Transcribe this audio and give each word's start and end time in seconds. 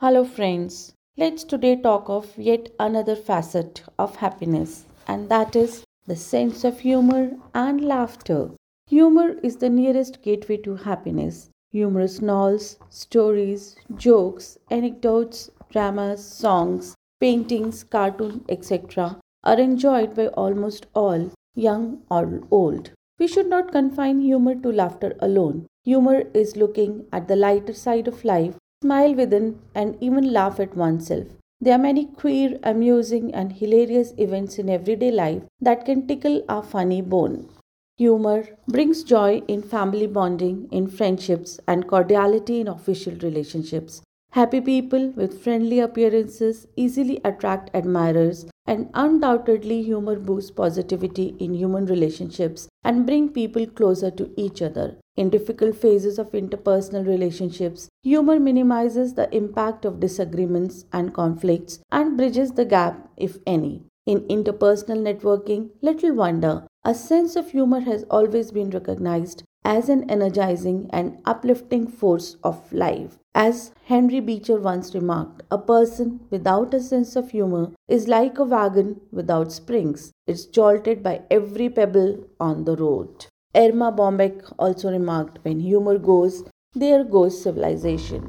Hello, 0.00 0.22
friends. 0.22 0.94
Let's 1.16 1.42
today 1.42 1.74
talk 1.74 2.08
of 2.08 2.38
yet 2.38 2.68
another 2.78 3.16
facet 3.16 3.82
of 3.98 4.14
happiness, 4.14 4.84
and 5.08 5.28
that 5.28 5.56
is 5.56 5.82
the 6.06 6.14
sense 6.14 6.62
of 6.62 6.78
humor 6.78 7.32
and 7.52 7.80
laughter. 7.80 8.52
Humor 8.86 9.30
is 9.42 9.56
the 9.56 9.68
nearest 9.68 10.22
gateway 10.22 10.58
to 10.58 10.76
happiness. 10.76 11.50
Humorous 11.72 12.22
novels, 12.22 12.78
stories, 12.90 13.74
jokes, 13.96 14.56
anecdotes, 14.70 15.50
dramas, 15.68 16.24
songs, 16.24 16.94
paintings, 17.18 17.82
cartoons, 17.82 18.42
etc., 18.48 19.18
are 19.42 19.58
enjoyed 19.58 20.14
by 20.14 20.28
almost 20.28 20.86
all, 20.94 21.32
young 21.56 22.02
or 22.08 22.44
old. 22.52 22.92
We 23.18 23.26
should 23.26 23.48
not 23.48 23.72
confine 23.72 24.20
humor 24.20 24.54
to 24.54 24.70
laughter 24.70 25.16
alone. 25.18 25.66
Humor 25.82 26.22
is 26.34 26.54
looking 26.54 27.06
at 27.12 27.26
the 27.26 27.34
lighter 27.34 27.72
side 27.72 28.06
of 28.06 28.24
life, 28.24 28.54
smile 28.82 29.14
within, 29.14 29.58
and 29.74 29.96
even 30.00 30.32
laugh 30.32 30.60
at 30.60 30.76
oneself. 30.76 31.26
There 31.60 31.74
are 31.74 31.78
many 31.78 32.04
queer, 32.06 32.58
amusing, 32.62 33.34
and 33.34 33.52
hilarious 33.52 34.12
events 34.16 34.58
in 34.58 34.68
everyday 34.70 35.10
life 35.10 35.42
that 35.60 35.84
can 35.84 36.06
tickle 36.06 36.44
our 36.48 36.62
funny 36.62 37.02
bone. 37.02 37.48
Humor 37.96 38.44
brings 38.68 39.02
joy 39.02 39.42
in 39.48 39.62
family 39.62 40.06
bonding, 40.06 40.68
in 40.70 40.86
friendships, 40.86 41.58
and 41.66 41.88
cordiality 41.88 42.60
in 42.60 42.68
official 42.68 43.14
relationships. 43.14 44.02
Happy 44.30 44.60
people 44.60 45.08
with 45.16 45.42
friendly 45.42 45.80
appearances 45.80 46.68
easily 46.76 47.20
attract 47.24 47.70
admirers, 47.74 48.46
and 48.68 48.90
undoubtedly, 48.92 49.82
humor 49.82 50.16
boosts 50.16 50.50
positivity 50.50 51.34
in 51.40 51.54
human 51.54 51.86
relationships 51.86 52.68
and 52.84 53.06
bring 53.06 53.30
people 53.30 53.66
closer 53.66 54.10
to 54.10 54.30
each 54.36 54.60
other. 54.60 54.96
In 55.16 55.30
difficult 55.30 55.74
phases 55.74 56.18
of 56.18 56.32
interpersonal 56.32 57.06
relationships, 57.06 57.88
humor 58.02 58.38
minimizes 58.38 59.14
the 59.14 59.34
impact 59.34 59.86
of 59.86 60.00
disagreements 60.00 60.84
and 60.92 61.14
conflicts 61.14 61.80
and 61.90 62.18
bridges 62.18 62.52
the 62.52 62.66
gap, 62.66 63.08
if 63.16 63.38
any. 63.46 63.84
In 64.04 64.20
interpersonal 64.28 65.02
networking, 65.02 65.70
little 65.80 66.14
wonder, 66.14 66.66
a 66.84 66.94
sense 66.94 67.36
of 67.36 67.50
humor 67.50 67.80
has 67.80 68.04
always 68.10 68.52
been 68.52 68.68
recognized 68.70 69.44
as 69.72 69.88
an 69.94 70.02
energizing 70.10 70.78
and 70.98 71.20
uplifting 71.32 71.86
force 71.86 72.28
of 72.42 72.72
life. 72.72 73.18
As 73.34 73.72
Henry 73.84 74.20
Beecher 74.28 74.58
once 74.58 74.94
remarked, 74.94 75.42
a 75.50 75.58
person 75.58 76.20
without 76.30 76.72
a 76.72 76.80
sense 76.80 77.16
of 77.16 77.30
humor 77.30 77.72
is 77.86 78.08
like 78.08 78.38
a 78.38 78.44
wagon 78.44 79.00
without 79.12 79.52
springs. 79.52 80.10
It's 80.26 80.46
jolted 80.46 81.02
by 81.02 81.20
every 81.30 81.68
pebble 81.68 82.24
on 82.40 82.64
the 82.64 82.76
road. 82.76 83.26
Erma 83.54 83.92
Bombeck 83.92 84.52
also 84.58 84.90
remarked, 84.90 85.38
when 85.44 85.60
humor 85.60 85.98
goes, 85.98 86.44
there 86.74 87.04
goes 87.04 87.42
civilization. 87.42 88.28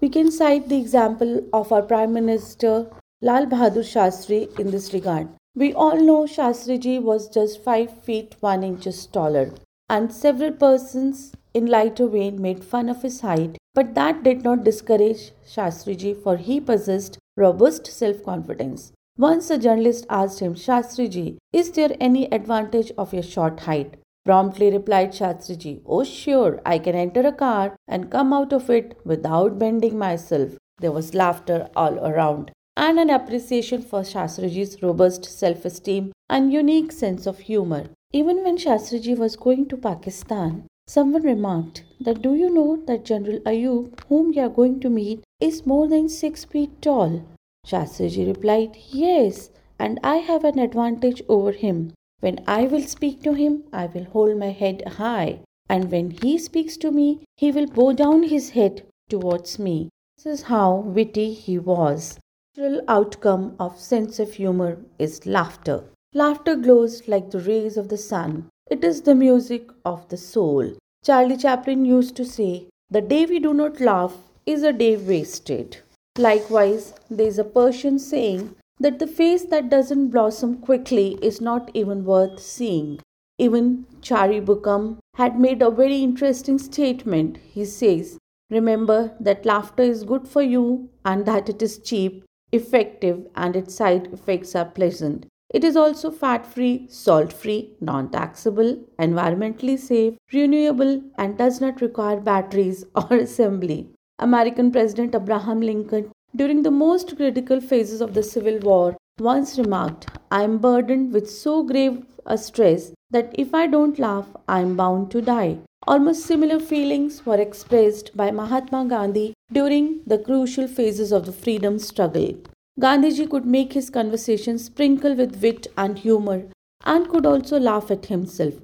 We 0.00 0.10
can 0.10 0.30
cite 0.30 0.68
the 0.68 0.78
example 0.78 1.42
of 1.54 1.72
our 1.72 1.82
Prime 1.82 2.12
Minister 2.12 2.86
Lal 3.22 3.46
Bahadur 3.46 3.86
Shastri 3.94 4.58
in 4.60 4.70
this 4.70 4.92
regard. 4.92 5.28
We 5.54 5.72
all 5.72 5.96
know 5.96 6.24
Shastriji 6.24 7.00
was 7.00 7.30
just 7.30 7.64
5 7.64 8.02
feet 8.02 8.36
1 8.40 8.62
inches 8.62 9.06
taller, 9.06 9.52
and 9.88 10.12
several 10.12 10.52
persons 10.52 11.32
in 11.54 11.66
lighter 11.66 12.06
vein 12.08 12.40
made 12.40 12.64
fun 12.64 12.88
of 12.88 13.02
his 13.02 13.20
height, 13.20 13.56
but 13.74 13.94
that 13.94 14.22
did 14.22 14.42
not 14.42 14.64
discourage 14.64 15.32
Shastriji 15.46 16.14
for 16.22 16.36
he 16.36 16.60
possessed 16.60 17.18
robust 17.36 17.86
self 17.86 18.22
confidence. 18.24 18.92
Once 19.18 19.48
a 19.50 19.58
journalist 19.58 20.06
asked 20.10 20.40
him, 20.40 20.54
Shastriji, 20.54 21.36
is 21.52 21.70
there 21.70 21.96
any 22.00 22.26
advantage 22.32 22.92
of 22.98 23.14
your 23.14 23.22
short 23.22 23.60
height? 23.60 23.96
Promptly 24.26 24.70
replied 24.70 25.12
Shastriji, 25.12 25.80
Oh, 25.86 26.04
sure, 26.04 26.60
I 26.66 26.78
can 26.78 26.94
enter 26.94 27.20
a 27.20 27.32
car 27.32 27.76
and 27.86 28.10
come 28.10 28.32
out 28.32 28.52
of 28.52 28.68
it 28.68 28.98
without 29.04 29.58
bending 29.58 29.96
myself. 29.96 30.58
There 30.78 30.92
was 30.92 31.14
laughter 31.14 31.68
all 31.74 31.98
around 32.00 32.50
and 32.76 32.98
an 32.98 33.08
appreciation 33.08 33.80
for 33.80 34.00
Shastriji's 34.00 34.82
robust 34.82 35.24
self 35.24 35.64
esteem 35.64 36.12
and 36.28 36.52
unique 36.52 36.92
sense 36.92 37.26
of 37.26 37.38
humor. 37.38 37.86
Even 38.12 38.44
when 38.44 38.56
Shastriji 38.56 39.18
was 39.18 39.34
going 39.34 39.66
to 39.66 39.76
Pakistan, 39.76 40.66
someone 40.86 41.22
remarked 41.22 41.84
that 42.00 42.22
do 42.22 42.34
you 42.34 42.48
know 42.48 42.76
that 42.86 43.04
General 43.04 43.40
Ayub, 43.40 43.98
whom 44.08 44.32
you 44.32 44.42
are 44.42 44.48
going 44.48 44.78
to 44.80 44.88
meet, 44.88 45.24
is 45.40 45.66
more 45.66 45.88
than 45.88 46.08
six 46.08 46.44
feet 46.44 46.80
tall? 46.80 47.22
Shastriji 47.66 48.26
replied, 48.26 48.76
Yes, 48.90 49.50
and 49.78 49.98
I 50.04 50.18
have 50.18 50.44
an 50.44 50.58
advantage 50.60 51.20
over 51.28 51.50
him. 51.50 51.94
When 52.20 52.38
I 52.46 52.66
will 52.66 52.82
speak 52.82 53.22
to 53.24 53.34
him, 53.34 53.64
I 53.72 53.86
will 53.86 54.04
hold 54.04 54.38
my 54.38 54.50
head 54.50 54.86
high, 54.86 55.40
and 55.68 55.90
when 55.90 56.12
he 56.12 56.38
speaks 56.38 56.76
to 56.78 56.92
me, 56.92 57.24
he 57.36 57.50
will 57.50 57.66
bow 57.66 57.92
down 57.92 58.22
his 58.22 58.50
head 58.50 58.86
towards 59.08 59.58
me. 59.58 59.90
This 60.16 60.26
is 60.26 60.42
how 60.42 60.76
witty 60.76 61.34
he 61.34 61.58
was 61.58 62.18
The 62.54 62.62
natural 62.62 62.84
outcome 62.88 63.56
of 63.58 63.78
sense 63.80 64.18
of 64.20 64.34
humor 64.34 64.78
is 64.98 65.26
laughter. 65.26 65.84
Laughter 66.16 66.56
glows 66.56 67.06
like 67.06 67.30
the 67.30 67.40
rays 67.40 67.76
of 67.76 67.90
the 67.90 67.98
sun. 67.98 68.48
It 68.70 68.82
is 68.82 69.02
the 69.02 69.14
music 69.14 69.68
of 69.84 70.08
the 70.08 70.16
soul. 70.16 70.72
Charlie 71.04 71.36
Chaplin 71.36 71.84
used 71.84 72.16
to 72.16 72.24
say, 72.24 72.70
The 72.88 73.02
day 73.02 73.26
we 73.26 73.38
do 73.38 73.52
not 73.52 73.82
laugh 73.82 74.16
is 74.46 74.62
a 74.62 74.72
day 74.72 74.96
wasted. 74.96 75.82
Likewise, 76.16 76.94
there 77.10 77.26
is 77.26 77.38
a 77.38 77.44
Persian 77.44 77.98
saying 77.98 78.56
that 78.80 78.98
the 78.98 79.06
face 79.06 79.44
that 79.50 79.68
doesn't 79.68 80.08
blossom 80.08 80.56
quickly 80.56 81.18
is 81.20 81.42
not 81.42 81.70
even 81.74 82.06
worth 82.06 82.40
seeing. 82.40 82.98
Even 83.36 83.84
Charlie 84.00 84.40
Buckham 84.40 85.00
had 85.16 85.38
made 85.38 85.60
a 85.60 85.70
very 85.70 86.02
interesting 86.02 86.58
statement. 86.58 87.36
He 87.46 87.66
says, 87.66 88.16
Remember 88.48 89.14
that 89.20 89.44
laughter 89.44 89.82
is 89.82 90.02
good 90.02 90.26
for 90.26 90.40
you 90.40 90.88
and 91.04 91.26
that 91.26 91.50
it 91.50 91.60
is 91.60 91.76
cheap 91.76 92.24
effective, 92.52 93.26
and 93.34 93.54
its 93.54 93.74
side 93.74 94.06
effects 94.14 94.56
are 94.56 94.64
pleasant. 94.64 95.26
It 95.50 95.62
is 95.62 95.76
also 95.76 96.10
fat 96.10 96.44
free, 96.44 96.86
salt 96.88 97.32
free, 97.32 97.76
non 97.80 98.10
taxable, 98.10 98.78
environmentally 98.98 99.78
safe, 99.78 100.14
renewable, 100.32 101.02
and 101.16 101.38
does 101.38 101.60
not 101.60 101.80
require 101.80 102.20
batteries 102.20 102.84
or 102.94 103.16
assembly. 103.16 103.88
American 104.18 104.72
President 104.72 105.14
Abraham 105.14 105.60
Lincoln, 105.60 106.10
during 106.34 106.62
the 106.62 106.70
most 106.70 107.16
critical 107.16 107.60
phases 107.60 108.00
of 108.00 108.14
the 108.14 108.22
Civil 108.22 108.58
War, 108.58 108.96
once 109.20 109.56
remarked, 109.56 110.08
I 110.30 110.42
am 110.42 110.58
burdened 110.58 111.12
with 111.12 111.30
so 111.30 111.62
grave 111.62 112.04
a 112.26 112.36
stress 112.36 112.92
that 113.10 113.30
if 113.38 113.54
I 113.54 113.66
don't 113.66 113.98
laugh, 113.98 114.26
I 114.48 114.60
am 114.60 114.76
bound 114.76 115.10
to 115.12 115.22
die. 115.22 115.58
Almost 115.86 116.26
similar 116.26 116.58
feelings 116.58 117.24
were 117.24 117.40
expressed 117.40 118.16
by 118.16 118.30
Mahatma 118.32 118.84
Gandhi 118.86 119.32
during 119.52 120.00
the 120.06 120.18
crucial 120.18 120.66
phases 120.66 121.12
of 121.12 121.24
the 121.24 121.32
freedom 121.32 121.78
struggle. 121.78 122.34
Gandhiji 122.78 123.28
could 123.30 123.46
make 123.46 123.72
his 123.72 123.88
conversation 123.88 124.58
sprinkle 124.58 125.14
with 125.14 125.42
wit 125.42 125.66
and 125.78 125.98
humor 125.98 126.44
and 126.84 127.08
could 127.08 127.24
also 127.24 127.58
laugh 127.58 127.90
at 127.90 128.06
himself. 128.06 128.54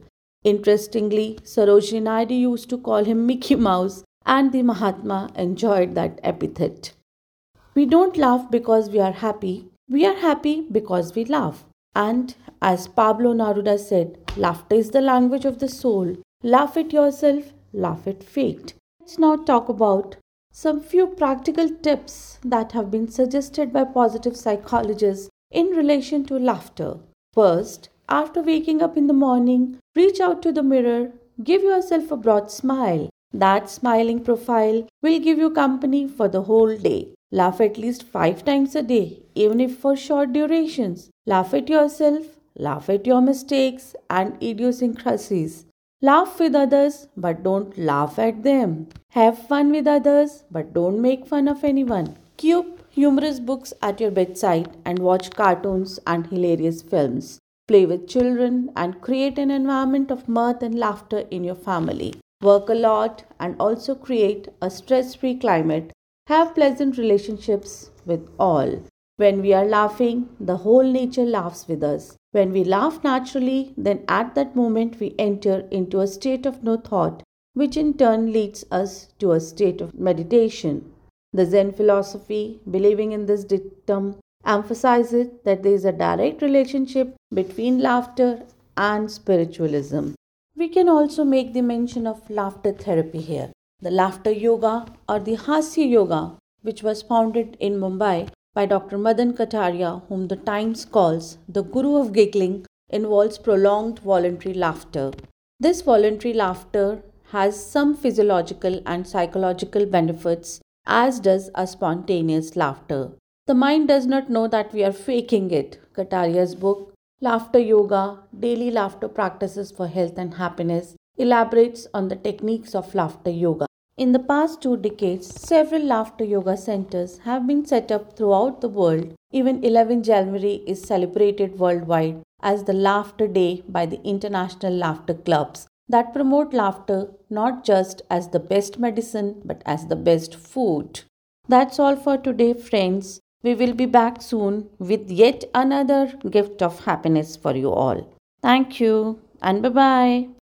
Interestingly, 0.44 1.38
Sarojini 1.44 2.02
Naidu 2.02 2.34
used 2.34 2.68
to 2.70 2.78
call 2.78 3.04
him 3.04 3.26
Mickey 3.26 3.54
Mouse, 3.54 4.04
and 4.26 4.52
the 4.52 4.62
Mahatma 4.62 5.30
enjoyed 5.34 5.94
that 5.94 6.20
epithet. 6.22 6.92
We 7.74 7.86
don't 7.86 8.16
laugh 8.16 8.50
because 8.50 8.90
we 8.90 9.00
are 9.00 9.12
happy, 9.12 9.68
we 9.88 10.04
are 10.04 10.16
happy 10.16 10.66
because 10.70 11.14
we 11.14 11.24
laugh. 11.24 11.64
And 11.94 12.34
as 12.60 12.88
Pablo 12.88 13.34
Neruda 13.34 13.78
said, 13.78 14.18
laughter 14.36 14.76
is 14.76 14.90
the 14.90 15.00
language 15.00 15.44
of 15.44 15.58
the 15.58 15.68
soul. 15.68 16.16
Laugh 16.42 16.76
at 16.76 16.92
yourself, 16.92 17.52
laugh 17.72 18.06
at 18.06 18.22
fate. 18.22 18.74
Let's 19.00 19.18
now 19.18 19.36
talk 19.36 19.68
about 19.68 20.16
some 20.54 20.80
few 20.80 21.06
practical 21.06 21.68
tips 21.68 22.38
that 22.44 22.72
have 22.72 22.90
been 22.90 23.08
suggested 23.08 23.72
by 23.72 23.84
positive 23.84 24.36
psychologists 24.36 25.30
in 25.50 25.68
relation 25.68 26.24
to 26.26 26.38
laughter. 26.38 26.98
First, 27.32 27.88
after 28.08 28.42
waking 28.42 28.82
up 28.82 28.96
in 28.98 29.06
the 29.06 29.14
morning, 29.14 29.78
reach 29.96 30.20
out 30.20 30.42
to 30.42 30.52
the 30.52 30.62
mirror, 30.62 31.12
give 31.42 31.62
yourself 31.62 32.10
a 32.10 32.16
broad 32.16 32.50
smile. 32.50 33.08
That 33.32 33.70
smiling 33.70 34.22
profile 34.22 34.86
will 35.02 35.18
give 35.18 35.38
you 35.38 35.50
company 35.50 36.06
for 36.06 36.28
the 36.28 36.42
whole 36.42 36.76
day. 36.76 37.14
Laugh 37.30 37.62
at 37.62 37.78
least 37.78 38.02
five 38.02 38.44
times 38.44 38.76
a 38.76 38.82
day, 38.82 39.22
even 39.34 39.58
if 39.58 39.78
for 39.78 39.96
short 39.96 40.34
durations. 40.34 41.08
Laugh 41.24 41.54
at 41.54 41.70
yourself, 41.70 42.26
laugh 42.58 42.90
at 42.90 43.06
your 43.06 43.22
mistakes 43.22 43.94
and 44.10 44.36
idiosyncrasies. 44.42 45.64
Laugh 46.04 46.40
with 46.40 46.56
others, 46.56 47.06
but 47.16 47.44
don't 47.44 47.78
laugh 47.78 48.18
at 48.18 48.42
them. 48.42 48.88
Have 49.10 49.46
fun 49.46 49.70
with 49.70 49.86
others, 49.86 50.42
but 50.50 50.72
don't 50.74 51.00
make 51.00 51.28
fun 51.28 51.46
of 51.46 51.62
anyone. 51.62 52.16
Keep 52.38 52.90
humorous 52.90 53.38
books 53.38 53.72
at 53.80 54.00
your 54.00 54.10
bedside 54.10 54.76
and 54.84 54.98
watch 54.98 55.30
cartoons 55.30 56.00
and 56.04 56.26
hilarious 56.26 56.82
films. 56.82 57.38
Play 57.68 57.86
with 57.86 58.08
children 58.08 58.72
and 58.74 59.00
create 59.00 59.38
an 59.38 59.52
environment 59.52 60.10
of 60.10 60.28
mirth 60.28 60.60
and 60.60 60.76
laughter 60.76 61.20
in 61.30 61.44
your 61.44 61.54
family. 61.54 62.14
Work 62.40 62.68
a 62.68 62.74
lot 62.74 63.22
and 63.38 63.54
also 63.60 63.94
create 63.94 64.48
a 64.60 64.70
stress 64.70 65.14
free 65.14 65.36
climate. 65.38 65.92
Have 66.26 66.56
pleasant 66.56 66.98
relationships 66.98 67.90
with 68.04 68.28
all. 68.40 68.82
When 69.18 69.40
we 69.40 69.52
are 69.52 69.64
laughing, 69.64 70.30
the 70.40 70.56
whole 70.56 70.82
nature 70.82 71.24
laughs 71.24 71.68
with 71.68 71.84
us. 71.84 72.16
When 72.32 72.50
we 72.52 72.64
laugh 72.64 73.04
naturally, 73.04 73.74
then 73.76 74.04
at 74.08 74.34
that 74.34 74.56
moment 74.56 74.98
we 74.98 75.14
enter 75.18 75.68
into 75.70 76.00
a 76.00 76.06
state 76.06 76.46
of 76.46 76.62
no 76.62 76.78
thought, 76.78 77.22
which 77.52 77.76
in 77.76 77.92
turn 77.94 78.32
leads 78.32 78.64
us 78.70 79.08
to 79.18 79.32
a 79.32 79.40
state 79.40 79.82
of 79.82 79.98
meditation. 79.98 80.92
The 81.34 81.44
Zen 81.44 81.72
philosophy, 81.72 82.60
believing 82.70 83.12
in 83.12 83.26
this 83.26 83.44
dictum, 83.44 84.16
emphasizes 84.46 85.28
that 85.44 85.62
there 85.62 85.74
is 85.74 85.84
a 85.84 85.92
direct 85.92 86.40
relationship 86.40 87.14
between 87.32 87.80
laughter 87.80 88.42
and 88.78 89.10
spiritualism. 89.10 90.12
We 90.56 90.68
can 90.70 90.88
also 90.88 91.24
make 91.24 91.52
the 91.52 91.60
mention 91.60 92.06
of 92.06 92.28
laughter 92.30 92.72
therapy 92.72 93.20
here. 93.20 93.52
The 93.80 93.90
laughter 93.90 94.30
yoga 94.30 94.86
or 95.06 95.20
the 95.20 95.36
Hasya 95.36 95.88
yoga, 95.88 96.38
which 96.62 96.82
was 96.82 97.02
founded 97.02 97.58
in 97.60 97.78
Mumbai 97.78 98.30
by 98.54 98.66
Dr. 98.66 98.98
Madan 98.98 99.32
Kataria, 99.32 100.02
whom 100.08 100.28
the 100.28 100.36
Times 100.36 100.84
calls 100.84 101.38
the 101.48 101.62
guru 101.62 101.96
of 101.96 102.12
giggling, 102.12 102.66
involves 102.90 103.38
prolonged 103.38 104.00
voluntary 104.00 104.54
laughter. 104.54 105.12
This 105.58 105.80
voluntary 105.80 106.34
laughter 106.34 107.02
has 107.30 107.64
some 107.64 107.96
physiological 107.96 108.82
and 108.84 109.08
psychological 109.08 109.86
benefits, 109.86 110.60
as 110.86 111.18
does 111.20 111.50
a 111.54 111.66
spontaneous 111.66 112.54
laughter. 112.56 113.12
The 113.46 113.54
mind 113.54 113.88
does 113.88 114.06
not 114.06 114.28
know 114.28 114.48
that 114.48 114.72
we 114.72 114.84
are 114.84 114.92
faking 114.92 115.50
it. 115.50 115.80
Kataria's 115.94 116.54
book, 116.54 116.92
Laughter 117.20 117.58
Yoga 117.58 118.18
Daily 118.38 118.70
Laughter 118.70 119.08
Practices 119.08 119.70
for 119.70 119.88
Health 119.88 120.18
and 120.18 120.34
Happiness, 120.34 120.94
elaborates 121.16 121.86
on 121.94 122.08
the 122.08 122.16
techniques 122.16 122.74
of 122.74 122.94
laughter 122.94 123.30
yoga. 123.30 123.66
In 124.02 124.10
the 124.10 124.18
past 124.18 124.60
two 124.60 124.76
decades, 124.76 125.28
several 125.40 125.84
laughter 125.84 126.24
yoga 126.24 126.56
centers 126.56 127.18
have 127.18 127.46
been 127.46 127.64
set 127.64 127.92
up 127.92 128.16
throughout 128.16 128.60
the 128.60 128.68
world. 128.68 129.14
Even 129.30 129.62
11 129.62 130.02
January 130.02 130.54
is 130.66 130.82
celebrated 130.82 131.60
worldwide 131.60 132.20
as 132.40 132.64
the 132.64 132.72
Laughter 132.72 133.28
Day 133.28 133.62
by 133.68 133.86
the 133.86 134.02
International 134.02 134.72
Laughter 134.72 135.14
Clubs 135.14 135.68
that 135.88 136.12
promote 136.12 136.52
laughter 136.52 137.12
not 137.30 137.62
just 137.62 138.02
as 138.10 138.30
the 138.30 138.40
best 138.40 138.80
medicine 138.80 139.40
but 139.44 139.62
as 139.66 139.86
the 139.86 140.02
best 140.10 140.34
food. 140.34 141.02
That's 141.48 141.78
all 141.78 141.94
for 141.94 142.18
today, 142.18 142.54
friends. 142.54 143.20
We 143.44 143.54
will 143.54 143.72
be 143.72 143.86
back 143.86 144.20
soon 144.20 144.68
with 144.80 145.12
yet 145.12 145.44
another 145.54 146.12
gift 146.28 146.60
of 146.60 146.86
happiness 146.86 147.36
for 147.36 147.54
you 147.54 147.70
all. 147.70 148.04
Thank 148.42 148.80
you 148.80 149.20
and 149.40 149.62
bye 149.62 149.68
bye. 149.68 150.41